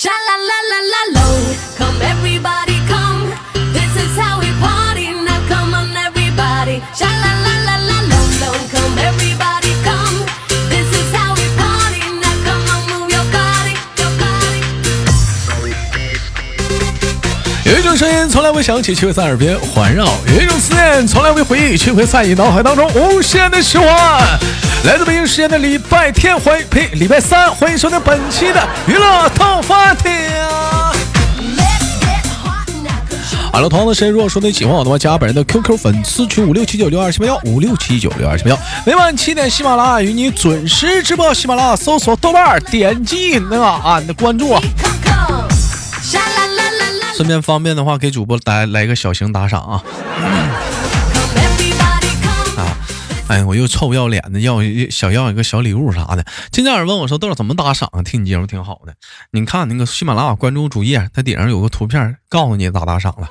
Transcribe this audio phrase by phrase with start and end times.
[0.00, 1.26] Sha la la la la lo,
[1.76, 3.34] come everybody come,
[3.72, 5.10] this is how we party.
[5.10, 6.80] Now come on everybody.
[6.94, 8.22] Sha la la la la lo,
[8.70, 10.24] come everybody come,
[10.70, 11.98] this is how we party.
[12.14, 14.62] Now come on, move your body, your body.
[17.64, 24.38] 有一种声音，从来未响起，却会在耳边环绕；有一种思念，从来未回忆，却会在你脑海当中无限的循环。
[24.84, 30.10] 来自北京时间的礼拜天，欢迎呸，礼拜三，欢迎收听本期的娱乐套发厅。
[33.52, 38.58] 好了，同样的时间，如果说你喜欢我的话，加本人的 QQ 粉丝群五六七九六二七八幺五六七九六二七八幺。
[38.86, 41.34] 每晚七点，喜马拉雅与你准时直播。
[41.34, 44.56] 喜马拉雅搜索豆瓣，点击那个俺的关注。
[47.16, 49.82] 顺便方便的话，给主播来来个小型打赏啊！
[50.22, 50.62] 啊，
[53.28, 54.60] 哎，我又臭不要脸的要
[54.90, 56.24] 想要一个小礼物啥的。
[56.50, 58.94] 今天有人问我说：“豆豆怎么打赏啊？”听你节目挺好的，
[59.32, 63.28] 你看那个喜马拉雅关注主页，它顶上有个图片，告诉你咋打赏了。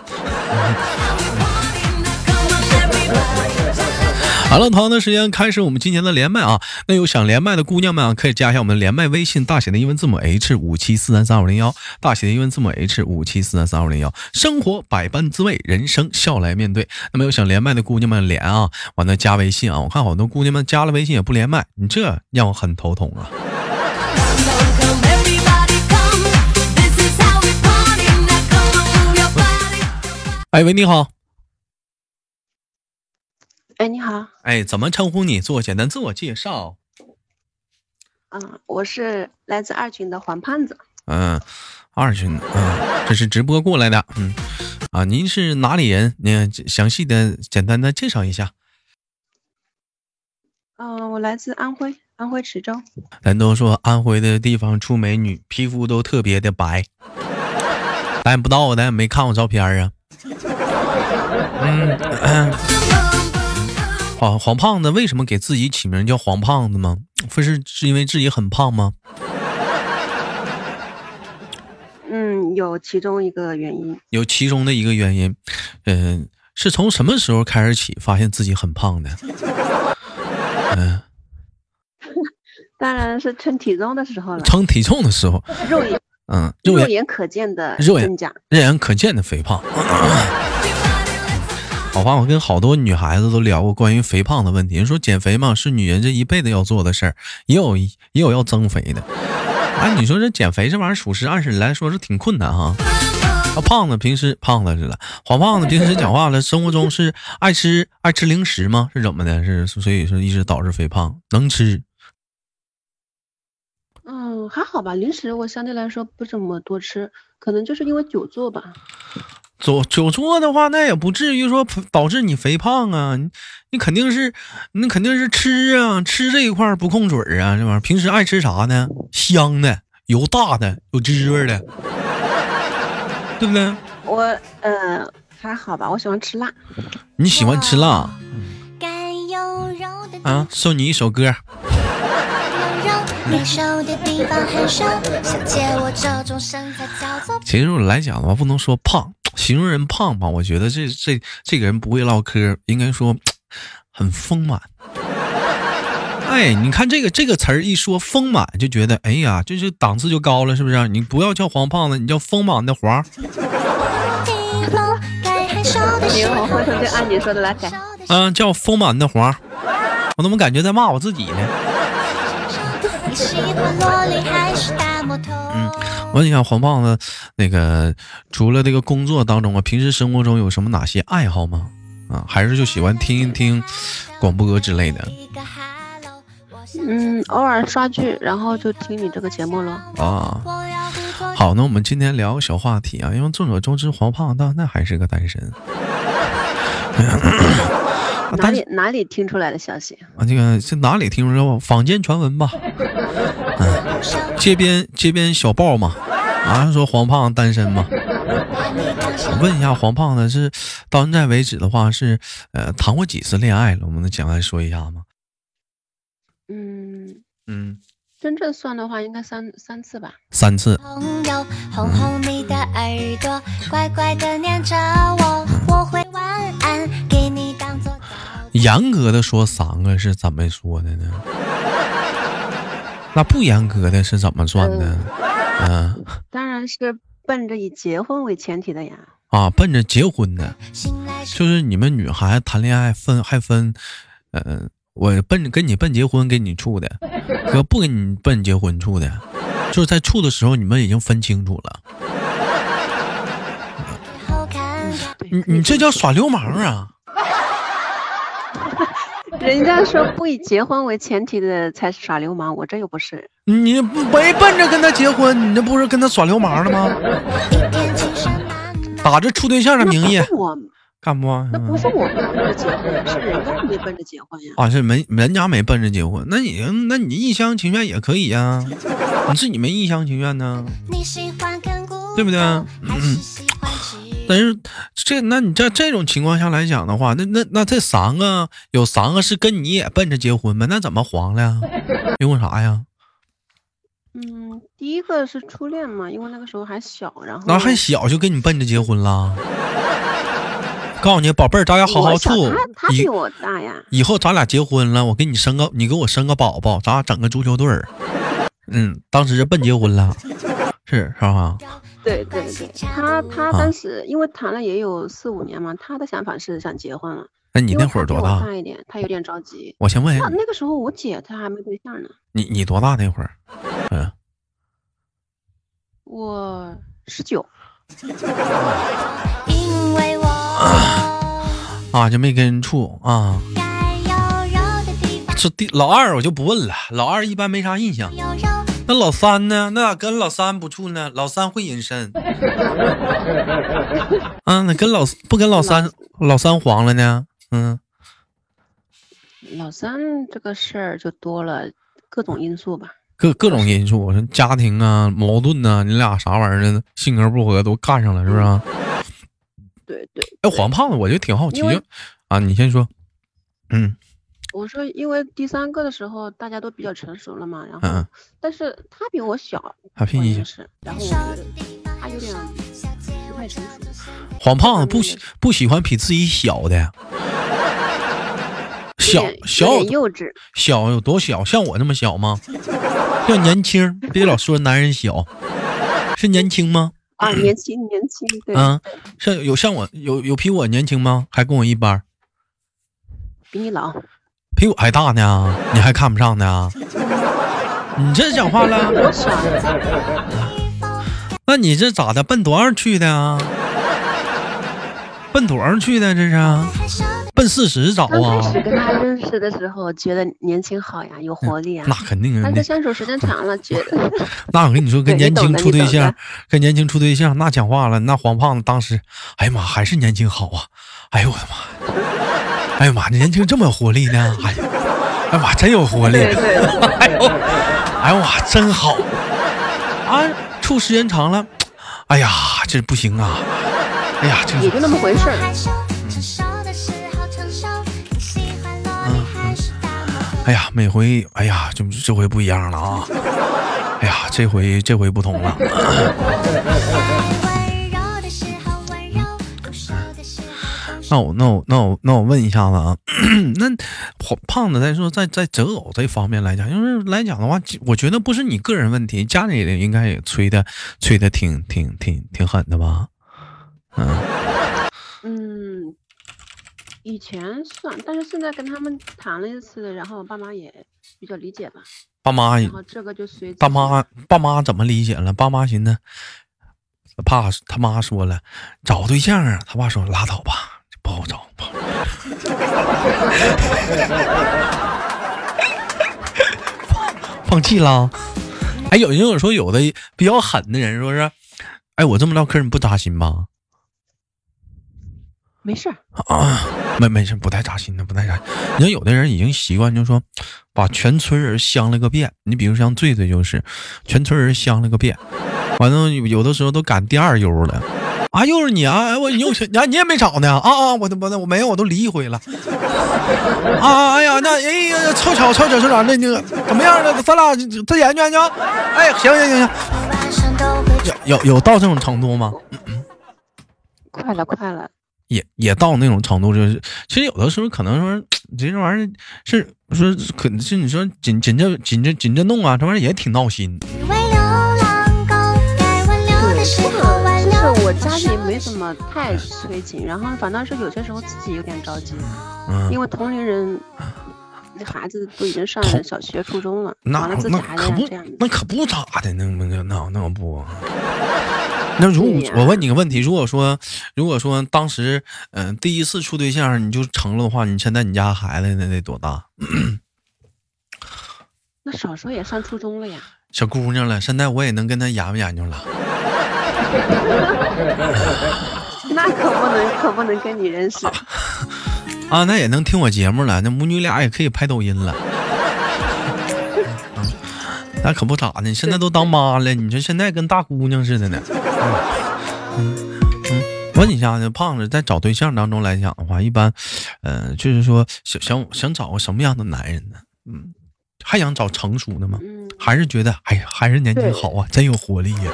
[4.58, 6.60] 好了，同样的时间开始我们今天的连麦啊！
[6.88, 14.12] 那有想连麦的姑娘们啊，可以加一下我们连麦微信，大写的英文字母 H 五七四三三五零幺，大写的英文字母 H 五七四三三五零幺。
[14.34, 16.88] 生活百般滋味，人生笑来面对。
[17.14, 19.80] 那么有想连麦的姑娘们连啊，完了加微信啊！
[19.80, 23.30] 我看好多姑娘们加了微信也不连麦，你这让我很头痛啊！
[30.50, 31.17] 哎喂，你好。
[33.78, 34.26] 哎，你好。
[34.42, 35.40] 哎，怎么称呼你？
[35.40, 36.78] 做简单自我介绍。
[38.30, 40.76] 嗯，我是来自二群的黄胖子。
[41.06, 41.40] 嗯，
[41.92, 44.04] 二群，嗯，这是直播过来的。
[44.16, 44.34] 嗯，
[44.92, 46.16] 啊，您是哪里人？
[46.18, 48.54] 您详细的、简单的介绍一下。
[50.78, 52.82] 嗯，我来自安徽，安徽池州。
[53.22, 56.84] 咱都说安徽的地方出美女，皮肤都特别的白。
[58.26, 59.92] 咱不到，咱也没看过照片啊。
[61.62, 62.52] 嗯。
[64.18, 66.98] 黄黄胖子为什么给自己起名叫黄胖子吗？
[67.30, 68.94] 不是是因为自己很胖吗？
[72.10, 74.00] 嗯，有其中一个原因。
[74.10, 75.36] 有其中的一个原因，
[75.86, 79.10] 嗯，是从什么时候开始起发现自己很胖的？
[80.76, 81.00] 嗯，
[82.80, 84.42] 当然是称体重的时候了。
[84.42, 86.02] 称体重的时候，肉眼
[86.34, 88.10] 嗯，肉眼可见的肉眼
[88.50, 89.62] 肉眼可见的肥胖。
[91.98, 94.76] 好吧，我跟好多女孩子都聊过关于肥胖的问题。
[94.76, 97.16] 人说减肥嘛，是女人这一辈子要做的事儿，
[97.48, 99.02] 也有也有要增肥的。
[99.80, 102.76] 哎，你说这减肥这玩意儿，属实按理来说是挺困难哈。
[103.56, 108.92] 啊，胖子平时胖子是了，黄胖子平时讲话了，生活中是爱吃爱吃零食吗？
[108.94, 109.44] 是怎么的？
[109.44, 111.20] 是所以说一直导致肥胖？
[111.32, 111.82] 能吃？
[114.06, 118.72] 嗯，还好吧，零食我相对来说不怎么多吃，可能就是因为久坐吧。
[119.60, 123.16] 久久坐的话，那也不至于说导致你肥胖啊。
[123.16, 123.30] 你
[123.72, 124.34] 你肯定是，
[124.74, 127.58] 你肯定是吃啊，吃这一块不控嘴啊。
[127.58, 128.88] 这玩意儿平时爱吃啥呢？
[129.12, 131.60] 香的，油大的，有滋味的，
[133.40, 133.74] 对不对？
[134.06, 134.22] 我
[134.62, 135.06] 呃
[135.40, 136.52] 还好吧，我喜欢吃辣。
[137.18, 138.10] 你喜欢吃辣？
[140.24, 141.36] 啊，送你一首歌。
[147.44, 149.14] 其实我来讲的话，不能说胖。
[149.36, 153.16] 形容人胖吧，我觉得这这这个人不会唠嗑，应该说
[153.92, 154.62] 很丰满。
[156.30, 160.88] 哎，你看这个这个词儿一说丰满，就觉得哎呀，就是档次就高了，是不是？
[160.88, 163.04] 你不要叫黄胖子，你叫丰满的黄。
[166.10, 167.72] 行，我回头就按你说的来改。
[168.08, 169.36] 嗯，叫丰满的黄。
[170.18, 171.38] 我怎么感觉在骂我自己呢？
[175.54, 175.72] 嗯。
[176.14, 176.98] 我你看黄胖子，
[177.36, 177.94] 那个
[178.32, 181.68] 除了这个工作当中啊，平时生活中有什么哪些爱好吗？
[182.10, 183.62] 啊，还是就喜欢听一听
[184.20, 185.08] 广播之类的？
[186.80, 189.72] 嗯，偶尔刷剧，然后就听你这个节目了。
[189.98, 190.42] 啊，
[191.36, 195.52] 好，那我们今天聊个小话题啊，因为众所周知，黄胖子那还是个单身。
[198.38, 200.26] 哪里哪里听出来的消息啊？
[200.26, 202.52] 这个是哪里听说坊间传闻吧？
[203.60, 205.96] 嗯，街边街边小报嘛，
[206.46, 207.86] 啊，说黄胖单身嘛。
[207.90, 210.52] 我问一下，黄胖子是
[210.90, 212.20] 到现在为止的话是
[212.52, 213.82] 呃谈过几次恋爱了？
[213.84, 215.04] 我们能简单说一下吗？
[216.50, 217.80] 嗯嗯，
[218.20, 220.14] 真正算的话应该三三次吧。
[220.32, 220.80] 三次。
[228.58, 231.12] 严格的说，三个是怎么说的呢？
[233.16, 234.98] 那不严格的是怎么算的？
[235.60, 238.94] 嗯当然是奔着以结婚为前提的呀。
[239.30, 240.56] 啊，奔着结婚的，
[241.26, 243.74] 就是你们女孩子谈恋爱分还分，
[244.32, 246.98] 嗯、我奔着跟你奔结婚给你处的，
[247.48, 249.20] 和不跟你奔结婚处的，
[249.74, 251.80] 就是在处的时候你们已经分清楚了。
[255.30, 256.88] 你你这叫耍流氓啊！
[259.42, 263.30] 人家说不以结婚为前提的才是耍流氓，我这又不是。
[263.46, 266.96] 你没奔着跟他结婚，你这不是跟他耍流氓了吗？
[269.04, 270.58] 打着处对象的名义我，
[271.00, 271.28] 干不？
[271.54, 274.54] 那不是我们奔着结婚，是人家没奔着结婚呀。
[274.58, 278.66] 啊，是没人家没奔着结婚，那你那你一厢情愿也可以呀、
[279.30, 280.66] 你是你们一厢情愿呢，
[282.16, 282.40] 对不对？
[282.40, 282.66] 嗯，
[284.28, 284.58] 但是
[284.96, 291.62] 这那你在这种情况下来讲的话，那那那这三个有三个是跟你也奔着结婚呗，那怎么黄了呀？
[292.20, 292.82] 因为啥呀？
[294.14, 299.36] 嗯，第一个是初恋嘛，因为那个时候还小，然后那还小就跟你奔着结婚了？
[301.00, 303.76] 告诉你，宝贝儿，咱俩好好处他，比我大呀。
[303.92, 307.88] 以后咱俩结婚了，我给你生个，你给我生个宝宝，咱俩整个足球队儿。
[308.72, 310.18] 嗯，当时是奔结婚了，
[310.90, 311.58] 是是吧？
[312.02, 317.28] 对对对，他他啊当时因为谈了也有四五年嘛，他的想法是想结婚了。
[317.54, 318.40] 那你那会儿多大？
[318.40, 319.76] 大一点，他有点着急。
[319.80, 323.32] 我先问一下，那那个时候我姐她还没对象呢，你你多大那会儿？
[323.92, 324.10] 嗯，
[326.06, 326.74] 我
[327.08, 327.46] 十九。
[329.48, 330.26] 因为我
[331.92, 333.42] 啊，就没跟人处啊。
[335.36, 338.10] 这第老二我就不问了，老二一般没啥印象。
[338.88, 339.72] 那老三呢？
[339.72, 341.12] 那咋跟老三不处呢？
[341.14, 342.10] 老三会隐身。
[344.46, 347.28] 啊，那跟老不跟老三老三黄了呢？
[347.52, 347.80] 嗯，
[349.58, 350.00] 老三
[350.32, 351.70] 这个事儿就多了
[352.10, 352.88] 各种因素吧。
[353.18, 356.82] 各各种因素，说家庭啊、矛盾呐、你俩啥玩意儿呢？
[356.96, 358.64] 性格不合都干上了，是不是啊？
[359.86, 361.62] 对对，哎，黄胖子，我就挺好奇
[362.30, 362.88] 啊，你先说。
[363.70, 363.98] 嗯
[364.58, 368.08] 我说因为第三个的时候大家都比较成熟了嘛，然后、嗯嗯，
[368.42, 371.44] 但是他比我小，他比你小，然后我觉得
[372.02, 372.34] 他有点
[373.30, 374.12] 不太成熟。
[374.40, 376.92] 黄胖子不喜不喜欢比自己小的，
[378.98, 381.46] 小小幼稚，小有多小？
[381.46, 382.40] 像我这么小吗？
[383.30, 385.24] 要年轻，别老说男人小，
[386.18, 386.94] 是年轻吗？
[387.18, 388.82] 啊，年轻年轻，对，啊，
[389.20, 391.28] 像有像我有有比我年轻吗？
[391.30, 392.02] 还跟我一班儿，
[393.52, 393.94] 比你老。
[394.58, 396.70] 比我还大呢，你还看不上呢？
[397.96, 398.92] 你这讲话了？
[401.46, 402.24] 那你这咋的？
[402.24, 403.38] 奔多少去的啊？
[405.32, 406.16] 奔多少去的？
[406.16, 406.36] 这是
[407.36, 408.52] 奔四十找刚啊开？
[408.52, 411.86] 始跟他认识的时候，觉得年轻好呀，有活力啊。
[411.88, 414.12] 那肯定啊，但那是相处时间长了， 觉得
[414.52, 416.12] 那我跟你说，跟年轻处对象，
[416.50, 419.00] 跟年轻处对象，那讲话了，那黄胖子当时，
[419.38, 420.64] 哎呀妈，还是年轻好啊！
[421.12, 421.56] 哎呦我的妈！
[422.80, 424.38] 哎呀妈，年轻这么有活力呢！
[424.44, 424.58] 哎呀，
[425.32, 426.20] 哎呀妈，真有活力！
[426.20, 427.32] 哎呦，
[428.02, 428.96] 哎呦哇，真好
[430.08, 430.22] 啊！
[430.62, 431.44] 处时间长了，
[432.08, 432.30] 哎呀，
[432.68, 433.40] 这不行啊！
[434.22, 435.34] 哎呀，这也就那么回事儿。
[440.46, 443.04] 哎呀，每回哎呀，这这回不一样了啊！
[444.02, 445.58] 哎呀，这回这回不同了。
[451.10, 452.98] 那我那我那我那我问一下子啊，
[453.56, 453.70] 那
[454.20, 460.66] 胖胖子再说在在择偶这方面来讲，就是来讲的话，我觉得不是你个人问题，家里人应该也催的
[461.00, 463.08] 催的挺挺挺挺狠的吧？
[463.96, 464.18] 嗯，
[465.24, 465.96] 嗯，
[467.04, 470.86] 以前算，但是现在跟他们谈了一次，然后我爸妈也
[471.20, 471.82] 比较理解吧，
[472.22, 475.34] 爸妈然后这个就随自己大妈爸妈怎么理解了？
[475.34, 475.98] 爸妈寻思，
[477.26, 478.42] 怕他妈说了
[478.84, 480.77] 找对象啊，他爸说拉倒吧，
[481.08, 481.72] 不好找，不好
[486.90, 488.10] 放放弃了。
[488.92, 489.80] 哎，有人有说有的
[490.18, 491.32] 比较狠的人说是，
[491.96, 493.46] 哎，我这么唠嗑你不扎心吧？
[495.62, 495.96] 没事儿，
[496.28, 496.60] 啊，
[497.00, 498.44] 没没事，不太扎心的，不太扎心。
[498.78, 500.22] 你看有的人已经习惯，就是说
[500.74, 502.34] 把全村人相了个遍。
[502.44, 503.64] 你比如像醉醉就是，
[504.04, 505.18] 全村人相了个遍，
[505.80, 507.82] 完了有有的时候都赶第二优了。
[508.38, 509.08] 啊，又是你啊！
[509.08, 510.94] 哎我你又你 啊，你也没找呢啊啊！
[510.94, 512.40] 我都我我没有，我都离一回了。
[513.82, 514.14] 啊！
[514.14, 517.20] 哎呀，那哎呀，凑巧凑巧凑巧，那那个怎么样呢？
[517.24, 518.40] 咱俩再研究研究。
[518.96, 519.70] 哎，行行行
[521.04, 522.54] 行，有有有到这种程度吗？
[524.12, 524.88] 快了快了，
[525.30, 528.24] 也也到那种程度，就是其实有的时候可能说
[528.56, 529.10] 这这玩意儿
[529.46, 533.80] 是说可能是你说紧紧着紧着紧着弄啊，这玩意儿也挺闹心。
[537.94, 542.14] 家里没怎么太催紧，然后反倒是有些时候自己有点着急，
[542.70, 543.80] 嗯因，为同龄人
[544.74, 547.50] 那孩子都已经上了小学、初中了，那可
[547.92, 548.08] 不。
[548.40, 550.64] 那可不咋的，那那那那那不。
[552.00, 553.80] 那如果我问你个问题，如果说
[554.16, 559.46] 如果说当时嗯、第一次处对象你就成了的话，你现在你家孩子那得多大？
[561.84, 563.20] 那少说也上初中了呀。
[563.52, 565.84] 小姑娘了，现在我也能跟她研究研究了。
[569.14, 571.08] 那可不能，可不能跟你认识。
[572.30, 575.16] 啊，那也能听我节目了，那母女俩也可以拍抖音了。
[577.16, 577.24] 嗯
[578.04, 581.42] 那可不咋的，现在都当妈了，你说现在跟大姑娘似的呢。
[582.78, 582.96] 嗯
[583.50, 583.64] 嗯，
[583.96, 586.72] 问一下呢，胖子在找对象当中来讲的话，一般，
[587.24, 590.18] 呃，就是说想想想找个什么样的男人呢？
[590.46, 590.74] 嗯，
[591.26, 592.38] 还想找成熟的吗？
[592.42, 595.52] 嗯，还是觉得哎呀，还是年轻好啊，真有活力呀、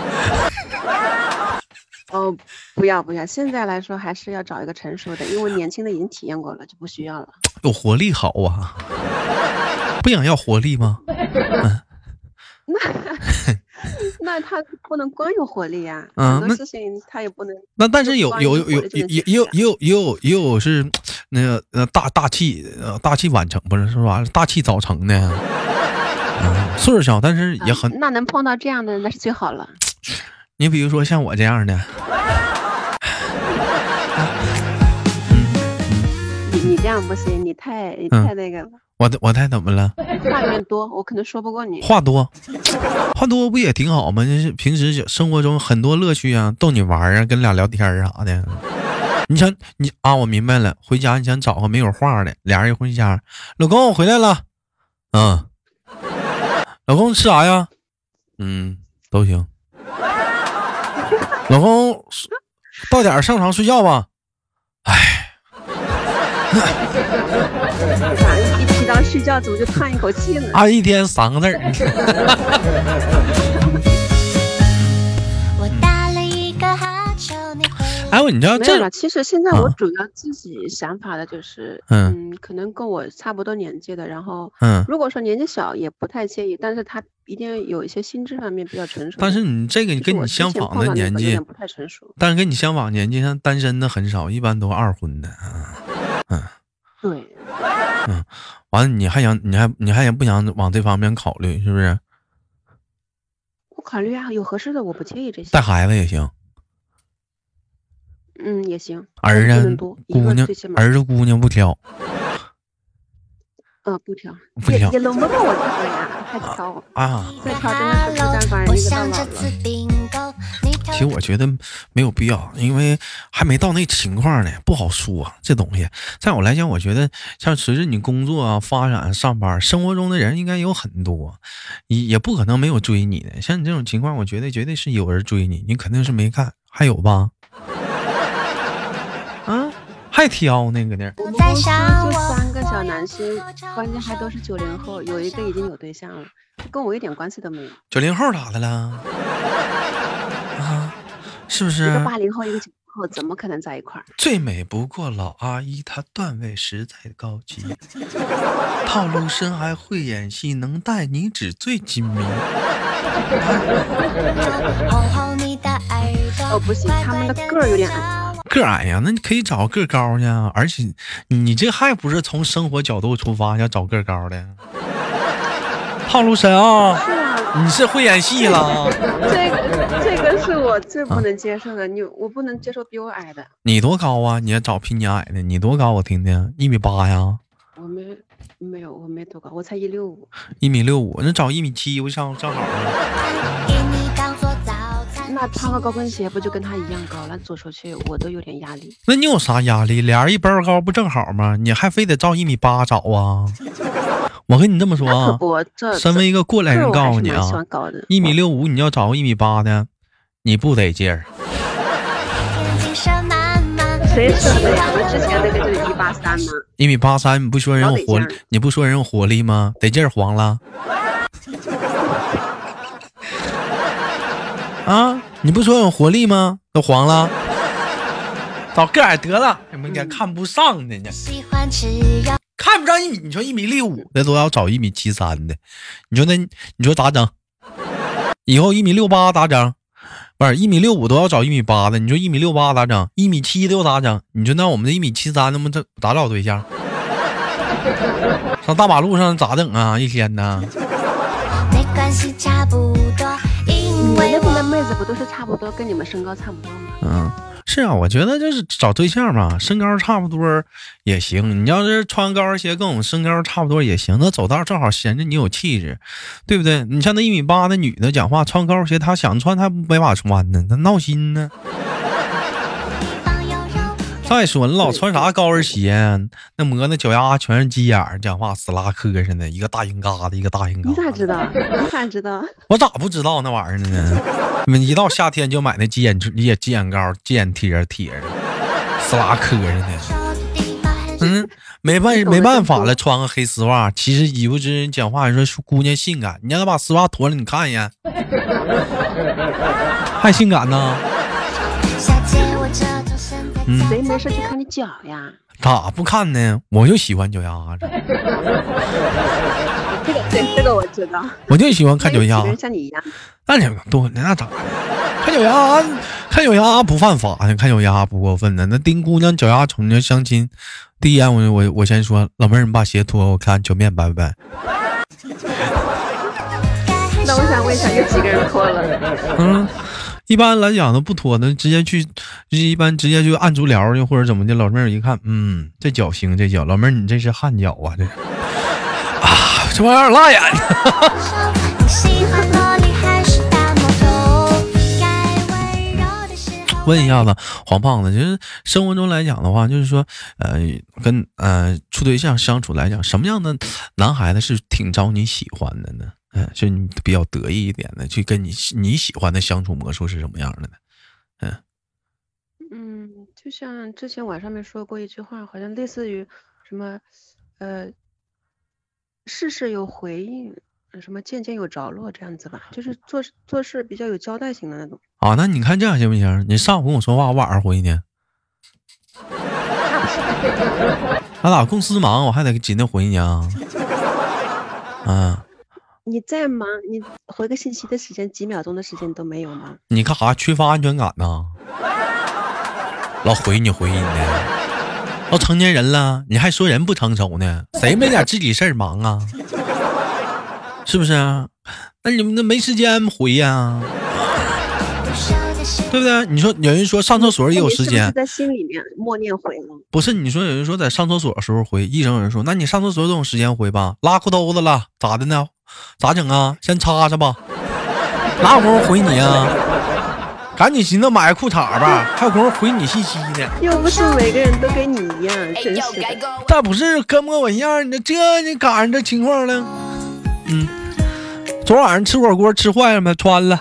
[2.14, 2.36] 哦，
[2.76, 7.28] 不要不要，现在来说还是要找一个成熟的，因为年轻的已经体验过了，就不需要了。
[7.64, 8.76] 有活力好啊。
[10.04, 11.00] 不想要活力吗？
[12.66, 12.80] 那
[14.20, 17.56] 那他不能光有活力呀、很多事情他也不能。
[17.76, 20.86] 那但是有有有也也有也有也有也有是
[21.30, 24.24] 那个呃大大器呃大器晚成不是是吧？
[24.32, 25.16] 大器早成的，
[26.42, 27.98] 嗯，岁数小但是也很。
[28.00, 29.70] 那能碰到这样的那是最好了。
[30.64, 31.78] 你比如说像我这样的，
[36.54, 39.92] 你你这样不行，你太太那个了，我我太怎么了？
[39.98, 41.82] 话有点多，我可能说不过你。
[41.82, 42.32] 话多，
[43.14, 44.24] 话多不也挺好吗？
[44.24, 48.48] 就是平时生活中很多乐趣啊，逗你玩儿啊，跟俩聊天儿啥的。
[49.28, 53.22] 你想你啊，我明白了，回家你想找个没有话的，俩人一回家，
[53.58, 54.44] 老公我回来了，
[55.12, 55.46] 嗯，
[56.86, 57.68] 老公吃啥呀？
[58.38, 58.78] 嗯，
[59.12, 59.46] 都行。
[61.50, 62.06] 老公
[62.90, 64.06] 到点儿上床睡觉吧。
[64.84, 64.94] 哎
[68.60, 70.48] 一提到睡觉，怎么就叹一口气呢？
[70.54, 71.60] 啊，一天三个字儿。
[78.14, 89.18] 哎，我你知道这了，其实现在我啊主要自己想法的就是，嗯嗯，可能跟我差不多年纪的，然后嗯，如果说年纪小也不太介意，但是他一定有一些心智方面比较成熟。
[89.20, 92.14] 但是你这个就是跟你相仿的年纪，不太成熟。
[92.20, 95.30] 但是跟你相仿年纪，像单身的很少，一般都二婚的。
[96.30, 96.40] 嗯
[97.02, 97.28] 对，
[98.08, 98.24] 嗯
[98.70, 101.62] 完了，你还想，你还你还想不想往这方面考虑？
[101.64, 102.00] 是不是？
[103.76, 105.60] 我考虑啊，有合适的我不介意这些带。
[105.60, 106.30] 孩子也行，
[108.40, 109.06] 嗯，也行。
[109.22, 109.98] 儿子姑
[110.34, 111.78] 娘儿子姑娘不挑，
[113.84, 116.84] 呃，不挑，不挑也也轮不到我挑了呀，还挑。
[116.94, 117.32] 啊。
[117.44, 117.72] 再挑
[118.16, 121.48] 真的是孤单一个其实我觉得
[121.94, 122.98] 没有必要，因为
[123.32, 125.88] 还没到那情况呢，不好说、这东西。
[126.20, 127.10] 在我来讲，我觉得
[127.40, 131.40] 像随着你工作啊、发展、上班，生活中的人应该有很多，
[131.88, 133.42] 也也不可能没有追你的。
[133.42, 137.30] 像你这种情况，我觉得绝对是有人追你，你肯定是没看，还有吧？
[140.14, 141.12] 啊，还挑那个呢？
[141.18, 143.18] 我们公司想就三个小男生，
[143.74, 146.24] 关键还都是九零后，有一个已经有对象了，
[146.72, 147.70] 跟我一点关系都没有。
[147.90, 148.68] 九零后咋的了？
[150.60, 150.94] 啊，
[151.48, 152.06] 是不是一个？
[152.06, 154.06] 八零后，一个九零后，怎么可能在一块儿？
[154.18, 157.64] 最美不过老阿姨，她段位实在高级，
[158.86, 162.24] 套路深还会演戏，能带你纸最精明。
[164.90, 166.46] 哄哄你的耳朵。
[166.52, 168.23] 哦，不行，他们的个儿有点矮。
[168.54, 170.84] 个矮呀，那你可以找个高的啊，而且
[171.30, 174.46] 你这还不是从生活角度出发，要找个高的。
[176.08, 176.96] 套路深啊，
[177.64, 178.88] 你是会演戏了。
[179.32, 179.58] 这个
[180.04, 184.38] 这个是我最不能接受的，你我不能接受比我矮的，你多高啊？
[184.38, 185.94] 你要找比你矮的，你多高？
[185.94, 187.40] 我听听，一米八呀，
[187.76, 188.06] 我没
[188.60, 190.30] 没有，我没多高，我才一六五。
[190.60, 192.68] 一米六五，那找一米七不上正好啊？
[195.48, 197.18] 穿个高跟鞋不就跟他一样高？
[197.28, 198.96] 那走出去我都有点压力。
[199.08, 200.02] 那你有啥压力？
[200.02, 201.56] 俩人一般高不正好吗？
[201.58, 203.46] 你还非得照一米八找啊？
[204.48, 205.40] 我跟你这么说啊，
[205.98, 207.42] 身为一个过来人，告诉你啊。
[208.10, 209.88] 一米六五你要找个一米八的，
[210.44, 211.26] 你不得劲儿。
[212.54, 214.08] 天精神满满。
[214.08, 214.70] 谁说的？
[214.96, 216.46] 我之前那个就是一八三吗。
[216.76, 219.74] 一米八三，你不说人有活老得劲儿，你不说人有活力吗？
[219.80, 220.60] 得劲儿黄了。
[224.86, 226.60] 啊，你不说有活力吗？
[226.72, 227.30] 都黄了。
[228.74, 231.10] 找个矮得了，你们家看不上的呢。
[232.56, 235.56] 看不上一米，你说一米六五的都要找一米七三的，
[236.10, 236.48] 你说那你
[236.82, 237.28] 说咋整？
[238.46, 239.74] 以后一米六八咋整？
[240.38, 243.10] 不是一米六五都要找一米八的，你说一米六八咋整？
[243.16, 244.22] 一米七的又咋整？
[244.32, 246.64] 你说那我们这一米七三，那么这咋找对象？
[248.66, 250.00] 上大马路上咋整啊？
[250.00, 250.64] 一天呢？
[251.74, 252.83] 没关系，差不多，
[254.14, 256.80] 因你们为那边的妹子不都是差不多，跟你们身高差不多吗？
[257.02, 257.32] 嗯，
[257.66, 260.64] 是啊，我觉得就是找对象嘛，身高差不多
[261.04, 261.66] 也行。
[261.66, 265.98] 你要是穿高跟鞋跟我们身高差不多也行，那走道正好显着你有气质，
[266.46, 266.84] 对不对？
[266.86, 271.50] 你像那一米八的女的讲话穿高跟鞋，她想穿她没法穿呢，她闹心呢。
[274.40, 275.94] 再说你老穿啥高跟鞋，
[276.58, 280.90] 那磨那脚丫全是鸡眼儿，讲话死拉磕碜的，一个大硬疙瘩，一个大硬疙瘩。
[280.90, 281.48] 你咋知道？
[281.54, 281.60] 你
[281.90, 282.44] 咋知道？
[282.68, 284.20] 我咋不知道那玩意儿呢？
[284.66, 288.24] 你们一到夏天就买那鸡眼鸡鸡眼膏、鸡眼贴贴的，
[289.02, 289.86] 死拉磕碜的。
[291.22, 291.48] 嗯，
[291.82, 293.90] 没办没办法了，穿个黑丝袜。
[293.92, 297.90] 其实以不之人讲话说姑娘性感，你让她把丝袜脱了，你看一眼，
[300.20, 300.98] 还性感呢？
[303.90, 305.30] 谁没事去看你脚呀？
[305.62, 306.60] 咋不看呢？
[306.70, 307.88] 我就喜欢脚丫子，
[310.06, 311.24] 这个 对，这个我知道。
[311.48, 313.04] 我就喜欢看脚丫像你一样，
[313.48, 314.52] 那两个多，那咋的？
[315.24, 315.82] 看脚丫，
[316.30, 318.66] 看脚丫不犯法呀，看脚丫不过分呢。
[318.66, 320.50] 那丁姑娘脚丫瞅人家相亲，
[321.00, 324.34] 第一眼我我我先说，老妹儿，你把鞋脱，我看脚面白不白？
[327.26, 328.84] 那我想问一下，有几个人脱了？
[329.38, 329.66] 嗯，
[330.28, 332.08] 一般来讲都不脱的，直接去，
[332.50, 334.54] 一般直接就按足疗去或者怎么的。
[334.56, 340.62] 老妹儿一看，嗯，这脚行，这脚，老妹儿你这是汗脚啊，这啊，这玩意儿辣眼睛。
[346.86, 347.34] 问一下子
[347.66, 350.06] 黄胖子，就是生活中来讲的话，就是说，
[350.38, 350.60] 呃，
[351.02, 353.56] 跟呃处对象相处来讲，什么样的
[353.96, 356.12] 男孩子是挺招你喜欢的呢？
[356.34, 360.70] 嗯、就你比较得意一点的，去跟你你喜欢的相处模式是什么样的呢？
[361.40, 361.64] 嗯
[362.72, 366.28] 嗯，就像之前网上面说过一句话，好像类似于
[366.68, 367.00] 什么，
[367.60, 367.92] 呃，
[369.28, 370.56] 事事有回应，
[370.92, 375.00] 呃什么件件有着落这样子吧，就是做事做事比较有交代型的那种。
[375.18, 376.46] 啊，那你看这样行不行？
[376.50, 377.90] 你上午跟我说话，我晚上回你。
[381.44, 383.48] 俺俩公司忙，我还得紧着回你啊。
[385.06, 385.46] 啊，
[386.06, 389.76] 你再忙，你回个信息的时间，几秒钟的时间都没有吗？
[389.88, 390.34] 你干啥？
[390.34, 391.46] 缺乏安全感呢？
[393.24, 394.44] 老回你回你的，
[395.32, 397.64] 都成年人了，你还说人不成熟呢？
[397.80, 399.18] 谁没点自己事儿忙啊？
[400.84, 401.48] 是不是啊？
[402.04, 403.80] 那你们那没时间回呀、
[405.90, 406.26] 对不对？
[406.26, 409.80] 你说有人说上厕所也有时间是是，在心里面默念回了？
[409.90, 410.12] 不是？
[410.12, 413.96] 你说有人说在上厕所的时候回，一整有人说，那你上厕所总有时间回吧？
[414.02, 415.48] 拉裤兜子了，咋的呢？
[416.00, 416.56] 咋整啊？
[416.62, 417.36] 先擦擦吧，
[418.42, 419.48] 哪有功夫回你啊？
[420.56, 423.50] 赶紧寻思买个裤衩吧，还有功夫回你信息呢。
[423.60, 426.28] 又不是每个人都跟你一样，真是的。
[426.48, 429.64] 但不是跟不跟我一样，你这你赶上这情况了。
[430.46, 430.68] 嗯，
[431.66, 433.16] 昨晚上吃火锅吃坏了没？
[433.16, 433.60] 穿了，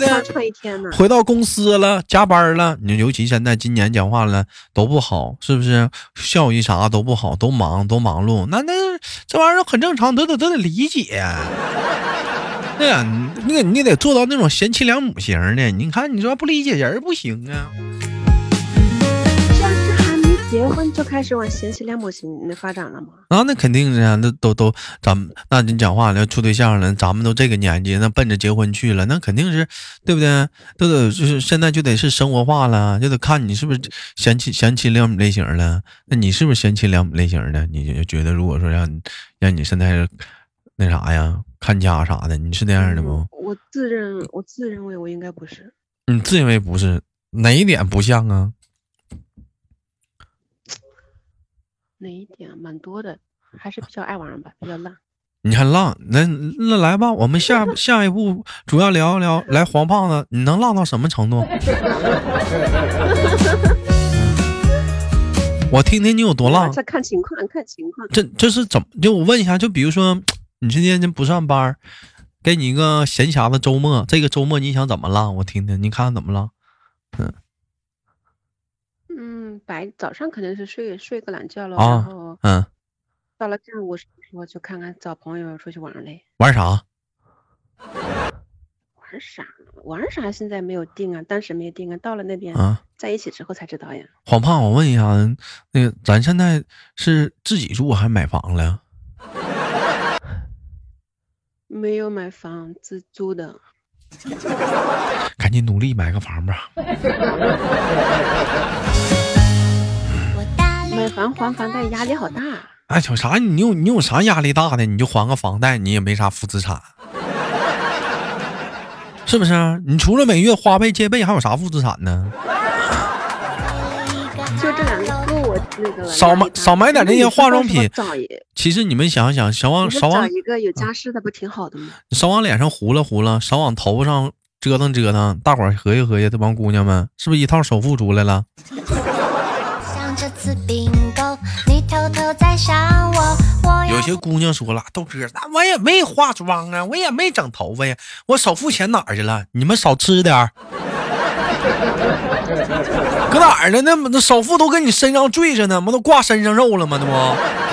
[0.00, 0.90] 对一天呢？
[0.92, 5.88] 回到公司了，加班了，你尤其现在今年讲话了都不好，是不是？
[6.16, 8.72] 效益啥都不好，都忙，都忙碌，那那
[9.26, 11.24] 这玩意儿很正常，都得都得理解。
[12.78, 13.06] 对呀，
[13.46, 15.70] 你得你得做到那种贤妻良母型的。
[15.70, 17.68] 你看，你说不理解人不行啊。
[20.50, 23.08] 结婚就开始往贤妻良母型的发展了吗？
[23.28, 29.68] 啊，那肯定是啊，那都都咱们，那你讲话了，处对象了，咱们都这个年纪，那奔着结婚去了，那肯定是
[30.04, 30.48] 对不对？
[30.76, 33.80] 都得就是现在就得是生活化了，就得看你是不是
[34.16, 35.82] 贤妻贤妻良母类型了。
[36.06, 37.64] 那你是不是贤妻良母类型的？
[37.68, 39.00] 你就觉得如果说让你
[39.38, 40.08] 让你现在
[40.74, 43.24] 那啥呀，看家啥的，你是那样的不？
[43.40, 45.72] 我自认我自认为我应该不是。
[46.08, 48.52] 你自认为不是，哪一点不像啊？
[52.00, 53.18] 哪一点蛮多的，
[53.58, 54.94] 还是比较爱玩吧，比较浪。
[55.42, 55.96] 你还浪？
[56.10, 61.38] 那那来吧，我们下 下一步主要聊一聊，来黄胖子，你能浪到什么程度？
[65.72, 66.70] 我听听你有多浪。
[66.74, 68.06] 这看情况，看情况。
[68.08, 68.86] 这这是怎么？
[69.00, 70.20] 就我问一下，就比如说
[70.58, 71.76] 你今天不上班，
[72.42, 75.36] 给你一个闲暇的周末，这个周末你想怎么浪？
[75.36, 76.50] 我听听，你看看怎么浪？
[77.18, 77.32] 嗯，
[79.70, 82.66] 白早上可能是睡睡个懒觉了，啊然后嗯，
[83.38, 83.96] 到了下午
[84.32, 86.24] 我就看看找朋友出去玩嘞。
[86.38, 86.82] 玩 啥？
[88.96, 89.46] 玩啥？
[89.84, 90.32] 玩啥？
[90.32, 94.04] 现在没有定啊，当时没定啊，到了那边啊，在一起之后才知道呀。
[94.26, 95.04] 黄胖，我问一下，
[95.70, 96.64] 那个咱现在
[96.96, 98.82] 是自己住还是买房了？
[101.68, 103.60] 没有买房，自租的。
[105.38, 106.68] 赶紧努力买个房吧。
[110.90, 112.42] 买房还房贷压力好大。
[112.88, 113.38] 哎，有啥？
[113.38, 114.84] 你有你有啥压力大的？
[114.84, 116.80] 你就还个房贷，你也没啥负资产，
[119.24, 119.82] 是不是？
[119.86, 122.26] 你除了每月花呗借呗，还有啥负资产呢？
[124.60, 126.08] 就这两个够我那个了。
[126.08, 127.88] 少买少买点那些化妆品
[128.54, 131.86] 其实你们想想，少往少往一个有家室的不挺好的吗？
[132.10, 135.38] 少往脸上糊了糊了，少往头上折腾折腾。
[135.42, 138.44] 大伙儿合计合计，这帮姑娘们是不是一套首付出来了？
[139.94, 140.79] 像这次并
[143.88, 147.96] 有些姑娘说了，豆哥，那我也没化妆啊，我也没整头发呀，
[148.26, 149.44] 我首付钱哪儿去了？
[149.52, 150.50] 你们少吃点儿，
[153.30, 153.82] 搁哪儿呢？
[153.82, 156.98] 那那首付都跟你身上坠着呢，不都挂身上肉了吗？
[157.00, 157.69] 那不。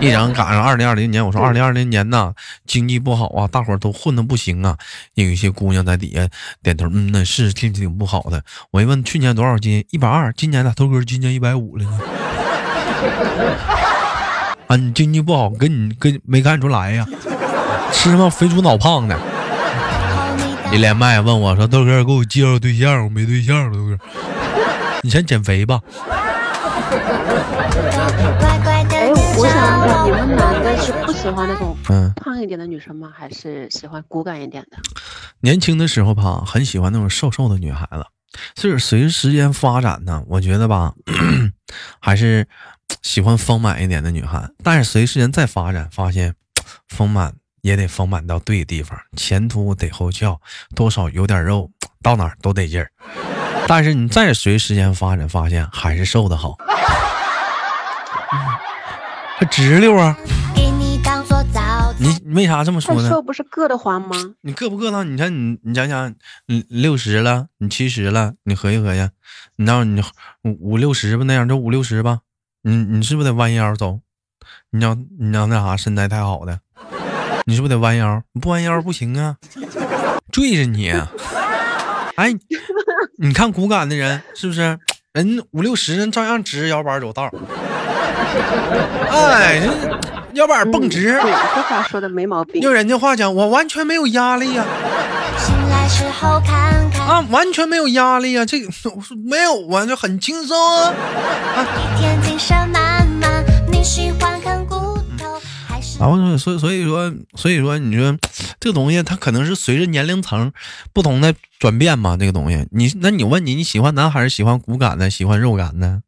[0.00, 2.32] 一整赶上二零二零年，我说二零二零年呐，
[2.66, 4.76] 经济不好啊，大伙儿都混的不行啊。
[5.14, 6.28] 有一些姑娘在底下
[6.62, 8.42] 点头，嗯，那是挺挺不好的。
[8.70, 12.00] 我一问去年多少斤，一百二，今年呢，头哥今年一百五了呢。
[14.68, 17.06] 啊，你经济不好，跟你跟没看出来呀？
[17.92, 19.18] 吃什么肥猪脑胖的。
[20.72, 23.96] 一连麦问我说：“豆哥，给我介绍对象，我没对象，豆哥，
[25.02, 25.80] 你先减肥吧。
[27.74, 33.10] 乖乖的哎，我想问，你们男的是不喜欢那种嗯胖一点的女生吗？
[33.12, 34.76] 还是喜欢骨感一点的？
[35.40, 38.06] 年轻的时候吧，很喜欢那种瘦瘦的女孩子。
[38.56, 40.94] 是随着时间发展呢，我觉得吧，
[42.00, 42.46] 还是
[43.02, 44.48] 喜欢丰满一点的女孩。
[44.62, 46.34] 但是随时间再发展，发现
[46.88, 50.40] 丰满也得丰满到对的地方，前凸得后翘，
[50.76, 51.70] 多少有点肉，
[52.02, 52.90] 到哪儿都得劲儿。
[53.66, 56.66] 但是你再随时间发展，发现还是瘦的好，嗯
[59.36, 60.16] 还直溜啊！
[60.54, 61.94] 给你当做早餐。
[61.98, 63.02] 你你为啥这么说呢？
[63.02, 64.16] 太瘦不是硌得慌吗？
[64.42, 65.04] 你硌不硌呢？
[65.04, 66.14] 你看你，你想想，
[66.46, 69.00] 你六十了，你七十了，你合计合计，
[69.56, 70.02] 你那你
[70.42, 72.20] 五五六十吧，那样就五六十吧，
[72.62, 74.00] 你你是不是得弯腰走？
[74.70, 76.60] 你要你要那啥身材太好的，
[77.44, 78.22] 你是不是得弯腰？
[78.32, 79.36] 你不弯腰不行啊，
[80.30, 80.90] 坠着你。
[82.16, 82.32] 哎，
[83.18, 84.78] 你看骨感的人是不是？
[85.12, 87.32] 人五六十人照样直着腰板走道儿，
[89.10, 91.18] 哎，这腰板蹦直。
[91.54, 92.60] 这话说的没毛病。
[92.62, 94.64] 用人家话讲，我完全没有压力呀、
[95.38, 100.92] 醒来时候看看，啊，完全没有压力呀、这个我说没有啊，就很轻松啊。
[101.96, 103.44] 一天精神满满。
[103.70, 104.74] 你喜欢啃骨
[105.18, 105.98] 头还是？
[105.98, 108.16] 然后，所以所以说，所以说，你说
[108.58, 110.52] 这个东西它可能是随着年龄层
[110.92, 112.16] 不同的转变嘛。
[112.16, 116.02] 这个东西，你那你问你，你喜欢男还是喜欢骨感的，喜欢肉感的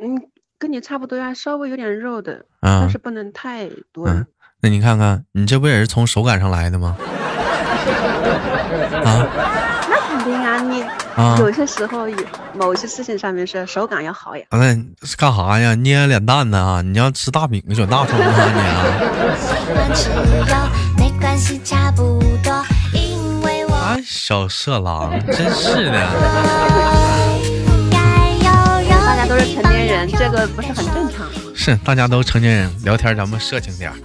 [0.00, 0.16] 嗯，
[0.58, 2.98] 跟你差不多呀，稍微有点肉的，啊但是？
[2.98, 4.06] 不能太多。
[4.08, 4.26] 嗯，
[4.62, 6.96] 那你看看，你这不也是从手感上来的吗？
[9.04, 9.26] 啊
[9.88, 10.82] 那肯定啊，你
[11.16, 11.36] 啊！
[11.38, 12.16] 有些时候有
[12.54, 14.44] 某些事情上面是手感要好呀。
[14.50, 14.74] 那
[15.06, 15.74] 是干啥呀？
[15.76, 16.82] 捏脸蛋呢啊？
[16.82, 18.84] 你要吃大饼卷大葱啊你啊？
[19.36, 20.54] 喜欢吃肉，
[20.98, 26.08] 没关系，差不多，因为我啊，小色狼，真是的。
[29.38, 31.32] 成年人，这个不是很正常吗？
[31.54, 33.96] 是，大家都成年人，聊天咱们色情点儿。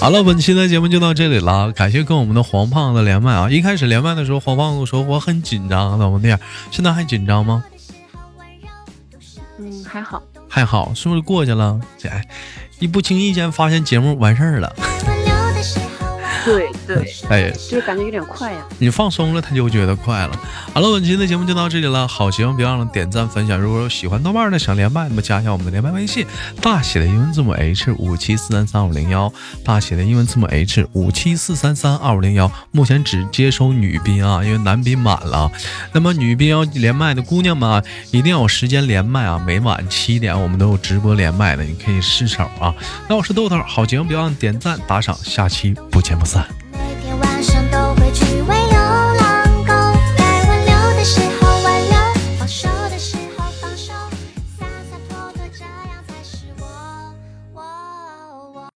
[0.00, 3.48] 好了，本期的节目就到这里了，感谢跟我们的黄胖子连麦啊！
[3.48, 6.38] 一开始连麦的时候，黄胖子说我很紧张，怎么的？
[6.70, 7.64] 现在还紧张吗？
[9.58, 10.22] 嗯，还好。
[10.48, 11.80] 还好，是不是过去了？
[11.98, 12.24] 这哎，
[12.80, 14.74] 一不经意间发现节目完事儿了，
[16.44, 18.58] 对对，哎，就是感觉有点快呀。
[18.78, 20.38] 你放松了，他就觉得快了。
[20.72, 23.58] 好了，本期的节目就到这里了，好节目别忘了点赞分享。
[23.58, 26.26] 如果有喜欢豆瓣的想连麦，那么加一下我们的连麦微信，
[26.60, 29.32] 大写的英文字母 H 五七四三三五零幺，
[29.64, 32.50] 大写的英文字母 H 五七四三三二五零幺。
[32.72, 35.50] 目前只接收女宾啊，因为男宾满了。
[35.92, 42.74] 那么女宾要连麦的姑娘们啊，一定要有时间连麦啊，每晚七点我们都有直播连麦的，你可以试手啊。
[43.08, 46.33] 那我是豆豆，好节目别忘了点赞打赏，下期不见不散。
[46.72, 48.24] 每天晚上都会去